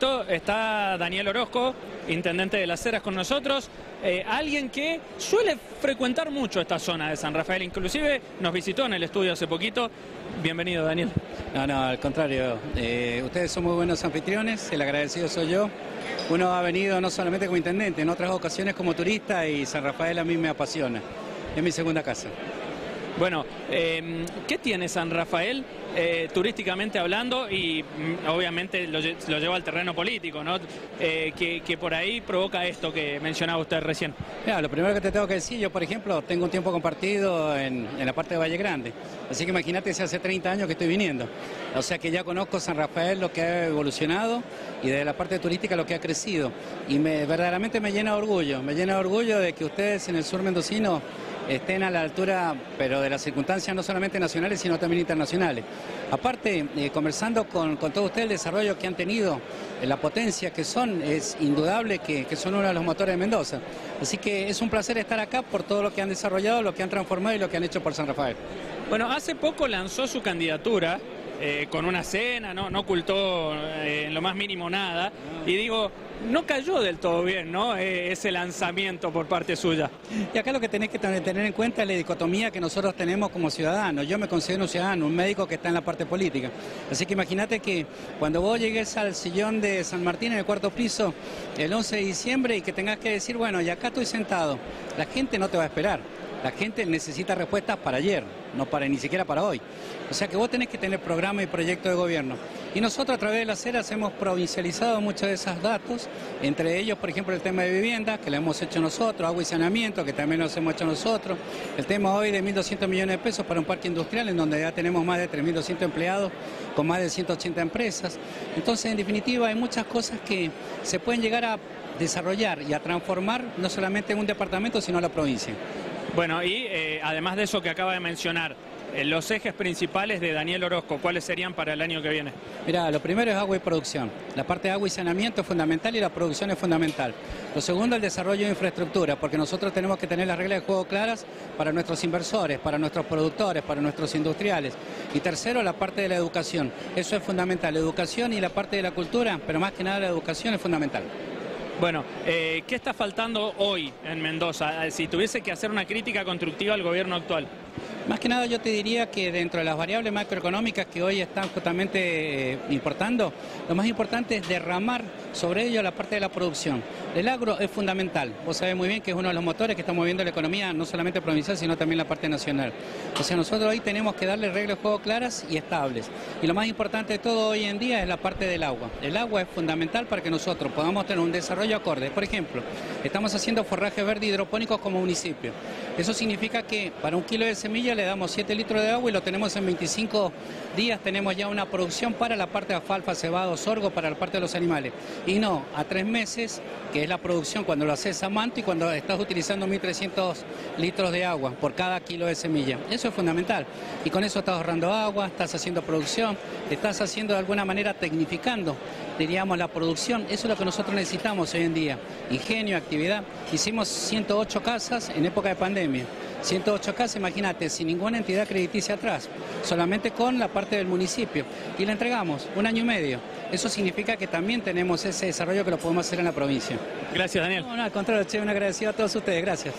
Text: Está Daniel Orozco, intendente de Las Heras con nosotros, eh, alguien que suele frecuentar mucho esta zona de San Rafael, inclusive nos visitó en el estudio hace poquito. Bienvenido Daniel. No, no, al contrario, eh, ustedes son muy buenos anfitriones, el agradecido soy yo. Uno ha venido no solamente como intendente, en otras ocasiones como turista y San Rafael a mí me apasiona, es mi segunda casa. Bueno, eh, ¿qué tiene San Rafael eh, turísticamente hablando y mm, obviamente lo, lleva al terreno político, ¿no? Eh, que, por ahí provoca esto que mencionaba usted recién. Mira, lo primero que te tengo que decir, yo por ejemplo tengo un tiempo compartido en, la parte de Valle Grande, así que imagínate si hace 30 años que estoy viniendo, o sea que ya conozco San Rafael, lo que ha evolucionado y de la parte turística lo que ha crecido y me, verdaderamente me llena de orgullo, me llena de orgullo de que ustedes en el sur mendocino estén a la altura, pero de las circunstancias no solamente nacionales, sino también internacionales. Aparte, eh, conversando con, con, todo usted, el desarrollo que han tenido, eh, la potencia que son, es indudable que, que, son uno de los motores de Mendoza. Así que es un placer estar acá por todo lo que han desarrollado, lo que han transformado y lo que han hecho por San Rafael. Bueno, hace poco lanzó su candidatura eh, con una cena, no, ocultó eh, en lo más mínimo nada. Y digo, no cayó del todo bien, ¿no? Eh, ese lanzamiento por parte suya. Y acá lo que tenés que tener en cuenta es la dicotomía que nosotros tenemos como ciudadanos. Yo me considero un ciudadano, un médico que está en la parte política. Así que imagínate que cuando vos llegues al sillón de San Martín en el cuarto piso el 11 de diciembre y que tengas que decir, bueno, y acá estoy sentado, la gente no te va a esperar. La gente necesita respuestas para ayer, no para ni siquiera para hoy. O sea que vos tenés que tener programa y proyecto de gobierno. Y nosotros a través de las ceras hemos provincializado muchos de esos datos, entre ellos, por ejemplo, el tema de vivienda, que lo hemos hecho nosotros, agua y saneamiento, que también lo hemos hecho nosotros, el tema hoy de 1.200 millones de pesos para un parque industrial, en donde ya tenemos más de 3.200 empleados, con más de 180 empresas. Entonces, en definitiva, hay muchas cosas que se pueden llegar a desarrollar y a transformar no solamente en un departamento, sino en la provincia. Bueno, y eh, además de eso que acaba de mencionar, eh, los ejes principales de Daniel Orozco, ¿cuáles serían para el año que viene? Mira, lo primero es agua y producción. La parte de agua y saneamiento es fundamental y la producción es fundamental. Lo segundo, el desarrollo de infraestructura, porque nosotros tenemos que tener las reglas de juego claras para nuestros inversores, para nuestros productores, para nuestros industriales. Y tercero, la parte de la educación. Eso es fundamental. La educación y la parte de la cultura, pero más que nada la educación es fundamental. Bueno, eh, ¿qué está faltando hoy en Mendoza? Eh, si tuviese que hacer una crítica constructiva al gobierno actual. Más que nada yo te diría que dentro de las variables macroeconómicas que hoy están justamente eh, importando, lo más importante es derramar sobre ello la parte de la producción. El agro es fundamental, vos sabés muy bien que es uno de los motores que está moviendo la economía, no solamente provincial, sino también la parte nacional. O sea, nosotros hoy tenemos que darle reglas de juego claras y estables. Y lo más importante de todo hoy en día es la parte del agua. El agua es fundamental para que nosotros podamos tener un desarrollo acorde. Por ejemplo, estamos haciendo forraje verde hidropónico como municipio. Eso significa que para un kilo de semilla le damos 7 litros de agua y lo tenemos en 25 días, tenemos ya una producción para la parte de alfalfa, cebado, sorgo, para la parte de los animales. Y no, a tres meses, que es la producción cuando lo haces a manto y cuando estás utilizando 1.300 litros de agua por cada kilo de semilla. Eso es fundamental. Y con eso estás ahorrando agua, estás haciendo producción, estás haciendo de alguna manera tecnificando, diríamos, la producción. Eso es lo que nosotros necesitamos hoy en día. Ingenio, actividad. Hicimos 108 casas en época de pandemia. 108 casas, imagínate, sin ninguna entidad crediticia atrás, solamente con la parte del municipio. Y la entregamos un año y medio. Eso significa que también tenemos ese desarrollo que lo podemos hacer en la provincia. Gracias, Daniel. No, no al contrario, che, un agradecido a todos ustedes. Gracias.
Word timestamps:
Está 0.00 0.96
Daniel 0.96 1.28
Orozco, 1.28 1.74
intendente 2.08 2.56
de 2.56 2.66
Las 2.66 2.86
Heras 2.86 3.02
con 3.02 3.14
nosotros, 3.14 3.68
eh, 4.02 4.24
alguien 4.26 4.70
que 4.70 4.98
suele 5.18 5.58
frecuentar 5.78 6.30
mucho 6.30 6.58
esta 6.58 6.78
zona 6.78 7.10
de 7.10 7.18
San 7.18 7.34
Rafael, 7.34 7.62
inclusive 7.62 8.22
nos 8.40 8.50
visitó 8.50 8.86
en 8.86 8.94
el 8.94 9.02
estudio 9.02 9.34
hace 9.34 9.46
poquito. 9.46 9.90
Bienvenido 10.42 10.86
Daniel. 10.86 11.10
No, 11.52 11.66
no, 11.66 11.82
al 11.82 12.00
contrario, 12.00 12.56
eh, 12.76 13.20
ustedes 13.22 13.52
son 13.52 13.64
muy 13.64 13.74
buenos 13.74 14.02
anfitriones, 14.02 14.72
el 14.72 14.80
agradecido 14.80 15.28
soy 15.28 15.48
yo. 15.48 15.68
Uno 16.30 16.50
ha 16.50 16.62
venido 16.62 16.98
no 16.98 17.10
solamente 17.10 17.44
como 17.44 17.58
intendente, 17.58 18.00
en 18.00 18.08
otras 18.08 18.30
ocasiones 18.30 18.74
como 18.74 18.94
turista 18.94 19.46
y 19.46 19.66
San 19.66 19.84
Rafael 19.84 20.18
a 20.18 20.24
mí 20.24 20.38
me 20.38 20.48
apasiona, 20.48 21.02
es 21.54 21.62
mi 21.62 21.72
segunda 21.72 22.02
casa. 22.02 22.28
Bueno, 23.18 23.44
eh, 23.70 24.24
¿qué 24.46 24.58
tiene 24.58 24.88
San 24.88 25.10
Rafael 25.10 25.64
eh, 25.96 26.28
turísticamente 26.32 27.00
hablando 27.00 27.50
y 27.50 27.82
mm, 27.82 28.28
obviamente 28.28 28.86
lo, 28.86 29.00
lleva 29.00 29.56
al 29.56 29.64
terreno 29.64 29.92
político, 29.92 30.44
¿no? 30.44 30.58
Eh, 31.00 31.32
que, 31.36 31.76
por 31.76 31.92
ahí 31.92 32.20
provoca 32.20 32.64
esto 32.64 32.92
que 32.92 33.18
mencionaba 33.18 33.60
usted 33.60 33.80
recién. 33.80 34.14
Mira, 34.46 34.62
lo 34.62 34.68
primero 34.68 34.94
que 34.94 35.00
te 35.00 35.10
tengo 35.10 35.26
que 35.26 35.34
decir, 35.34 35.58
yo 35.58 35.70
por 35.70 35.82
ejemplo 35.82 36.22
tengo 36.22 36.44
un 36.44 36.50
tiempo 36.50 36.70
compartido 36.70 37.56
en, 37.56 37.88
la 38.04 38.12
parte 38.12 38.34
de 38.34 38.38
Valle 38.38 38.56
Grande, 38.56 38.92
así 39.28 39.44
que 39.44 39.50
imagínate 39.50 39.92
si 39.92 40.02
hace 40.02 40.20
30 40.20 40.50
años 40.52 40.66
que 40.66 40.72
estoy 40.74 40.86
viniendo, 40.86 41.26
o 41.74 41.82
sea 41.82 41.98
que 41.98 42.10
ya 42.10 42.22
conozco 42.22 42.60
San 42.60 42.76
Rafael, 42.76 43.18
lo 43.18 43.32
que 43.32 43.42
ha 43.42 43.66
evolucionado 43.66 44.42
y 44.82 44.88
de 44.88 45.04
la 45.04 45.14
parte 45.14 45.38
turística 45.38 45.74
lo 45.74 45.86
que 45.86 45.94
ha 45.94 46.00
crecido 46.00 46.52
y 46.88 46.98
me, 46.98 47.26
verdaderamente 47.26 47.80
me 47.80 47.92
llena 47.92 48.12
de 48.12 48.18
orgullo, 48.18 48.62
me 48.62 48.74
llena 48.74 48.94
de 48.94 49.00
orgullo 49.00 49.38
de 49.38 49.54
que 49.54 49.64
ustedes 49.64 50.08
en 50.08 50.16
el 50.16 50.24
sur 50.24 50.42
mendocino 50.42 51.02
estén 51.50 51.82
a 51.82 51.90
la 51.90 52.02
altura, 52.02 52.54
pero 52.78 53.00
de 53.00 53.10
las 53.10 53.22
circunstancias 53.22 53.74
no 53.74 53.82
solamente 53.82 54.20
nacionales, 54.20 54.60
sino 54.60 54.78
también 54.78 55.00
internacionales. 55.00 55.64
Aparte, 56.10 56.66
eh, 56.76 56.90
conversando 56.90 57.44
con, 57.44 57.76
con, 57.76 57.92
todo 57.92 58.04
usted, 58.04 58.22
el 58.22 58.28
desarrollo 58.28 58.78
que 58.78 58.86
han 58.86 58.94
tenido, 58.94 59.40
eh, 59.82 59.86
la 59.86 59.96
potencia 59.96 60.52
que 60.52 60.62
son, 60.62 61.02
es 61.02 61.36
indudable 61.40 61.98
que, 61.98 62.24
que, 62.24 62.36
son 62.36 62.54
uno 62.54 62.68
de 62.68 62.74
los 62.74 62.84
motores 62.84 63.14
de 63.14 63.16
Mendoza. 63.16 63.58
Así 64.00 64.18
que 64.18 64.48
es 64.48 64.62
un 64.62 64.70
placer 64.70 64.96
estar 64.98 65.18
acá 65.18 65.42
por 65.42 65.64
todo 65.64 65.82
lo 65.82 65.92
que 65.92 66.00
han 66.00 66.08
desarrollado, 66.08 66.62
lo 66.62 66.72
que 66.72 66.84
han 66.84 66.90
transformado 66.90 67.34
y 67.34 67.38
lo 67.40 67.50
que 67.50 67.56
han 67.56 67.64
hecho 67.64 67.82
por 67.82 67.94
San 67.94 68.06
Rafael. 68.06 68.36
Bueno, 68.88 69.10
hace 69.10 69.34
poco 69.34 69.66
lanzó 69.66 70.06
su 70.06 70.22
candidatura 70.22 71.00
eh, 71.42 71.68
con 71.70 71.86
una 71.86 72.04
cena, 72.04 72.52
no, 72.52 72.68
ocultó 72.78 73.54
eh, 73.54 74.04
en 74.08 74.14
lo 74.14 74.20
más 74.20 74.36
mínimo 74.36 74.68
nada. 74.68 75.10
Y 75.46 75.56
digo, 75.56 75.90
no 76.28 76.44
cayó 76.44 76.80
del 76.80 76.98
todo 76.98 77.22
bien, 77.22 77.50
¿no? 77.50 77.78
Eh, 77.78 78.12
ese 78.12 78.30
lanzamiento 78.30 79.10
por 79.10 79.26
parte 79.26 79.56
suya. 79.56 79.90
Y 80.34 80.36
acá 80.36 80.52
lo 80.52 80.60
que 80.60 80.68
tenés 80.68 80.90
que 80.90 80.98
tener 80.98 81.38
en 81.38 81.52
cuenta 81.54 81.80
es 81.80 81.88
la 81.88 81.94
dicotomía 81.94 82.50
que 82.50 82.60
nosotros 82.60 82.94
tenemos 82.94 83.30
como 83.30 83.48
ciudadanos. 83.48 84.06
Yo 84.06 84.18
me 84.18 84.28
considero 84.28 84.64
un 84.64 84.68
ciudadano, 84.68 85.06
un 85.06 85.16
médico 85.16 85.46
que 85.46 85.54
está 85.54 85.68
en 85.68 85.74
la 85.74 85.80
parte 85.80 86.04
política. 86.04 86.50
Así 86.90 87.06
que 87.06 87.14
imagínate 87.14 87.60
que 87.60 87.86
cuando 88.18 88.42
vos 88.42 88.60
llegues 88.60 88.94
al 88.98 89.14
sillón 89.14 89.62
de 89.62 89.82
San 89.82 90.04
Martín 90.04 90.32
en 90.32 90.38
el 90.40 90.44
cuarto 90.44 90.70
piso 90.70 91.14
el 91.56 91.72
11 91.72 91.96
de 91.96 92.02
diciembre 92.02 92.56
y 92.58 92.60
que 92.60 92.74
tengas 92.74 92.98
que 92.98 93.12
decir, 93.12 93.38
bueno, 93.38 93.62
y 93.62 93.70
acá 93.70 93.88
estoy 93.88 94.04
sentado, 94.04 94.58
la 94.98 95.06
gente 95.06 95.38
no 95.38 95.48
te 95.48 95.56
va 95.56 95.62
a 95.62 95.66
esperar. 95.66 96.00
La 96.42 96.50
gente 96.52 96.86
necesita 96.86 97.34
respuestas 97.34 97.76
para 97.76 97.98
ayer, 97.98 98.24
no 98.56 98.64
para 98.64 98.88
ni 98.88 98.96
siquiera 98.96 99.26
para 99.26 99.42
hoy. 99.42 99.60
O 100.10 100.14
sea 100.14 100.26
que 100.26 100.36
vos 100.36 100.48
tenés 100.48 100.68
que 100.68 100.78
tener 100.78 100.98
programa 100.98 101.42
y 101.42 101.46
proyecto 101.46 101.90
de 101.90 101.94
gobierno. 101.94 102.36
Y 102.74 102.80
nosotros 102.80 103.16
a 103.16 103.18
través 103.18 103.40
de 103.40 103.44
las 103.44 103.58
ceras 103.58 103.90
hemos 103.90 104.12
provincializado 104.12 105.00
muchos 105.02 105.28
de 105.28 105.34
esos 105.34 105.60
datos, 105.60 106.08
entre 106.40 106.78
ellos, 106.78 106.96
por 106.96 107.10
ejemplo, 107.10 107.34
el 107.34 107.42
tema 107.42 107.62
de 107.62 107.72
vivienda, 107.72 108.16
que 108.18 108.30
lo 108.30 108.38
hemos 108.38 108.62
hecho 108.62 108.80
nosotros, 108.80 109.28
agua 109.28 109.42
y 109.42 109.44
saneamiento, 109.44 110.02
que 110.02 110.14
también 110.14 110.40
lo 110.40 110.48
hemos 110.48 110.74
hecho 110.74 110.86
nosotros, 110.86 111.36
el 111.76 111.84
tema 111.84 112.14
hoy 112.14 112.30
de 112.30 112.42
1.200 112.42 112.88
millones 112.88 113.18
de 113.18 113.22
pesos 113.22 113.44
para 113.44 113.60
un 113.60 113.66
parque 113.66 113.88
industrial, 113.88 114.30
en 114.30 114.36
donde 114.36 114.60
ya 114.60 114.72
tenemos 114.72 115.04
más 115.04 115.18
de 115.18 115.30
3.200 115.30 115.82
empleados, 115.82 116.32
con 116.74 116.86
más 116.86 117.00
de 117.00 117.10
180 117.10 117.60
empresas. 117.60 118.18
Entonces, 118.56 118.90
en 118.90 118.96
definitiva, 118.96 119.48
hay 119.48 119.56
muchas 119.56 119.84
cosas 119.84 120.18
que 120.26 120.50
se 120.82 120.98
pueden 121.00 121.20
llegar 121.20 121.44
a 121.44 121.58
desarrollar 121.98 122.62
y 122.62 122.72
a 122.72 122.80
transformar 122.80 123.44
no 123.58 123.68
solamente 123.68 124.14
en 124.14 124.20
un 124.20 124.26
departamento, 124.26 124.80
sino 124.80 124.98
en 124.98 125.02
la 125.02 125.10
provincia. 125.10 125.54
Bueno, 126.14 126.42
y 126.42 126.66
eh, 126.68 127.00
además 127.02 127.36
de 127.36 127.44
eso 127.44 127.62
que 127.62 127.70
acaba 127.70 127.92
de 127.92 128.00
mencionar, 128.00 128.56
eh, 128.94 129.04
los 129.04 129.30
ejes 129.30 129.54
principales 129.54 130.20
de 130.20 130.32
Daniel 130.32 130.64
Orozco, 130.64 130.98
¿cuáles 130.98 131.22
serían 131.22 131.54
para 131.54 131.72
el 131.72 131.80
año 131.80 132.02
que 132.02 132.08
viene? 132.08 132.32
Mira, 132.66 132.90
lo 132.90 133.00
primero 133.00 133.30
es 133.30 133.36
agua 133.36 133.56
y 133.56 133.60
producción. 133.60 134.10
La 134.34 134.42
parte 134.42 134.66
de 134.68 134.74
agua 134.74 134.88
y 134.88 134.90
saneamiento 134.90 135.42
es 135.42 135.46
fundamental 135.46 135.94
y 135.94 136.00
la 136.00 136.08
producción 136.08 136.50
es 136.50 136.58
fundamental. 136.58 137.14
Lo 137.54 137.60
segundo, 137.60 137.94
el 137.94 138.02
desarrollo 138.02 138.44
de 138.44 138.50
infraestructura, 138.50 139.14
porque 139.14 139.38
nosotros 139.38 139.72
tenemos 139.72 139.98
que 139.98 140.08
tener 140.08 140.26
las 140.26 140.36
reglas 140.36 140.60
de 140.60 140.66
juego 140.66 140.84
claras 140.84 141.24
para 141.56 141.72
nuestros 141.72 142.02
inversores, 142.02 142.58
para 142.58 142.76
nuestros 142.76 143.06
productores, 143.06 143.62
para 143.62 143.80
nuestros 143.80 144.12
industriales. 144.16 144.74
Y 145.14 145.20
tercero, 145.20 145.62
la 145.62 145.74
parte 145.74 146.02
de 146.02 146.08
la 146.08 146.16
educación. 146.16 146.72
Eso 146.96 147.16
es 147.16 147.22
fundamental. 147.22 147.72
La 147.72 147.80
educación 147.80 148.32
y 148.32 148.40
la 148.40 148.48
parte 148.48 148.76
de 148.76 148.82
la 148.82 148.90
cultura, 148.90 149.38
pero 149.46 149.60
más 149.60 149.72
que 149.72 149.84
nada 149.84 150.00
la 150.00 150.08
educación 150.08 150.54
es 150.54 150.60
fundamental. 150.60 151.04
Bueno, 151.78 152.04
eh, 152.26 152.62
¿qué 152.66 152.74
está 152.74 152.92
faltando 152.92 153.54
hoy 153.58 153.92
en 154.04 154.20
Mendoza? 154.20 154.86
Eh, 154.86 154.90
si 154.90 155.06
tuviese 155.08 155.40
que 155.40 155.52
hacer 155.52 155.70
una 155.70 155.84
crítica 155.86 156.24
constructiva 156.24 156.74
al 156.74 156.82
gobierno 156.82 157.16
actual. 157.16 157.46
Más 158.08 158.18
que 158.18 158.28
nada 158.28 158.46
yo 158.46 158.60
te 158.60 158.70
diría 158.70 159.10
que 159.10 159.30
dentro 159.30 159.58
de 159.58 159.64
las 159.64 159.76
variables 159.76 160.12
macroeconómicas 160.12 160.86
que 160.86 161.02
hoy 161.02 161.20
están 161.20 161.48
justamente 161.50 162.52
eh, 162.54 162.58
importando, 162.70 163.32
lo 163.68 163.74
más 163.74 163.86
importante 163.86 164.36
es 164.36 164.48
derramar 164.48 165.04
sobre 165.32 165.66
ello 165.66 165.82
la 165.82 165.92
parte 165.92 166.16
de 166.16 166.20
la 166.20 166.28
producción. 166.28 166.82
El 167.14 167.28
agro 167.28 167.58
es 167.58 167.70
fundamental, 167.70 168.32
vos 168.46 168.56
sabés 168.56 168.76
muy 168.76 168.88
bien 168.88 169.00
que 169.00 169.10
es 169.10 169.16
uno 169.16 169.28
de 169.28 169.34
los 169.34 169.42
motores 169.42 169.74
que 169.76 169.82
está 169.82 169.92
moviendo 169.92 170.22
la 170.22 170.30
economía, 170.30 170.72
no 170.72 170.84
solamente 170.84 171.20
provincial, 171.20 171.56
sino 171.56 171.76
también 171.76 171.98
la 171.98 172.06
parte 172.06 172.28
nacional. 172.28 172.72
O 173.18 173.22
sea, 173.22 173.36
nosotros 173.36 173.70
hoy 173.70 173.80
tenemos 173.80 174.14
que 174.14 174.26
darle 174.26 174.50
reglas 174.50 174.76
de 174.76 174.82
juego 174.82 175.00
claras 175.00 175.44
y 175.50 175.56
estables. 175.56 176.08
Y 176.42 176.46
lo 176.46 176.54
más 176.54 176.66
importante 176.66 177.14
de 177.14 177.18
todo 177.18 177.48
hoy 177.48 177.64
en 177.64 177.78
día 177.78 178.02
es 178.02 178.08
la 178.08 178.16
parte 178.16 178.46
del 178.46 178.62
agua. 178.62 178.90
El 179.02 179.16
agua 179.16 179.42
es 179.42 179.48
fundamental 179.48 180.06
para 180.06 180.22
que 180.22 180.30
nosotros 180.30 180.72
podamos 180.72 181.06
tener 181.06 181.20
un 181.20 181.32
desarrollo 181.32 181.76
acorde. 181.76 182.10
Por 182.10 182.24
ejemplo, 182.24 182.62
estamos 183.02 183.34
haciendo 183.34 183.64
forraje 183.64 184.02
verde 184.02 184.26
hidropónico 184.26 184.78
como 184.78 185.00
municipio. 185.00 185.52
Eso 185.98 186.14
significa 186.14 186.62
que 186.62 186.92
para 187.02 187.16
un 187.16 187.24
kilo 187.24 187.44
de 187.44 187.54
semilla 187.54 187.94
le 187.94 188.04
damos 188.04 188.30
7 188.30 188.54
litros 188.54 188.80
de 188.80 188.90
agua 188.90 189.10
y 189.10 189.12
lo 189.12 189.22
tenemos 189.22 189.54
en 189.56 189.66
25 189.66 190.32
días, 190.76 191.00
tenemos 191.00 191.36
ya 191.36 191.48
una 191.48 191.66
producción 191.66 192.14
para 192.14 192.36
la 192.36 192.46
parte 192.46 192.68
de 192.68 192.76
alfalfa, 192.76 193.14
cebado, 193.14 193.56
sorgo, 193.56 193.90
para 193.90 194.10
la 194.10 194.16
parte 194.16 194.36
de 194.36 194.40
los 194.40 194.54
animales. 194.54 194.92
Y 195.26 195.38
no, 195.38 195.64
a 195.76 195.84
tres 195.84 196.06
meses, 196.06 196.62
que 196.92 197.02
es 197.02 197.08
la 197.08 197.18
producción 197.18 197.64
cuando 197.64 197.84
lo 197.84 197.92
haces 197.92 198.22
a 198.22 198.28
manto 198.28 198.60
y 198.60 198.62
cuando 198.62 198.90
estás 198.90 199.20
utilizando 199.20 199.66
1.300 199.66 200.36
litros 200.78 201.12
de 201.12 201.24
agua 201.24 201.52
por 201.52 201.74
cada 201.74 202.00
kilo 202.00 202.26
de 202.26 202.34
semilla. 202.34 202.78
Eso 202.90 203.08
es 203.08 203.14
fundamental. 203.14 203.66
Y 204.04 204.10
con 204.10 204.24
eso 204.24 204.38
estás 204.38 204.56
ahorrando 204.56 204.92
agua, 204.92 205.26
estás 205.26 205.54
haciendo 205.54 205.82
producción, 205.82 206.36
estás 206.70 207.00
haciendo 207.00 207.34
de 207.34 207.40
alguna 207.40 207.64
manera 207.64 207.94
tecnificando, 207.94 208.76
diríamos, 209.18 209.58
la 209.58 209.68
producción. 209.68 210.22
Eso 210.30 210.46
es 210.46 210.50
lo 210.50 210.56
que 210.56 210.64
nosotros 210.64 210.94
necesitamos 210.94 211.52
hoy 211.54 211.62
en 211.62 211.74
día. 211.74 211.98
Ingenio, 212.30 212.76
actividad. 212.76 213.22
Hicimos 213.52 213.88
108 213.88 214.62
casas 214.62 215.10
en 215.10 215.26
época 215.26 215.50
de 215.50 215.56
pandemia. 215.56 216.04
108 216.42 216.94
casas, 216.94 217.16
imagínate, 217.16 217.68
sin 217.68 217.86
ninguna 217.86 218.18
entidad 218.18 218.46
crediticia 218.46 218.94
atrás, 218.94 219.28
solamente 219.62 220.10
con 220.10 220.38
la 220.38 220.48
parte 220.48 220.76
del 220.76 220.86
municipio. 220.86 221.44
Y 221.78 221.84
la 221.84 221.92
entregamos 221.92 222.48
un 222.56 222.66
año 222.66 222.82
y 222.82 222.86
medio. 222.86 223.20
Eso 223.52 223.68
significa 223.68 224.16
que 224.16 224.26
también 224.26 224.62
tenemos 224.62 225.04
ese 225.04 225.26
desarrollo 225.26 225.64
que 225.64 225.72
lo 225.72 225.78
podemos 225.78 226.06
hacer 226.06 226.18
en 226.18 226.24
la 226.24 226.32
provincia. 226.32 226.76
Gracias, 227.12 227.42
Daniel. 227.42 227.64
No, 227.64 227.76
no 227.76 227.82
al 227.82 227.92
contrario, 227.92 228.26
che, 228.26 228.40
un 228.40 228.48
agradecido 228.48 228.90
a 228.90 228.94
todos 228.94 229.14
ustedes. 229.16 229.42
Gracias. 229.42 229.74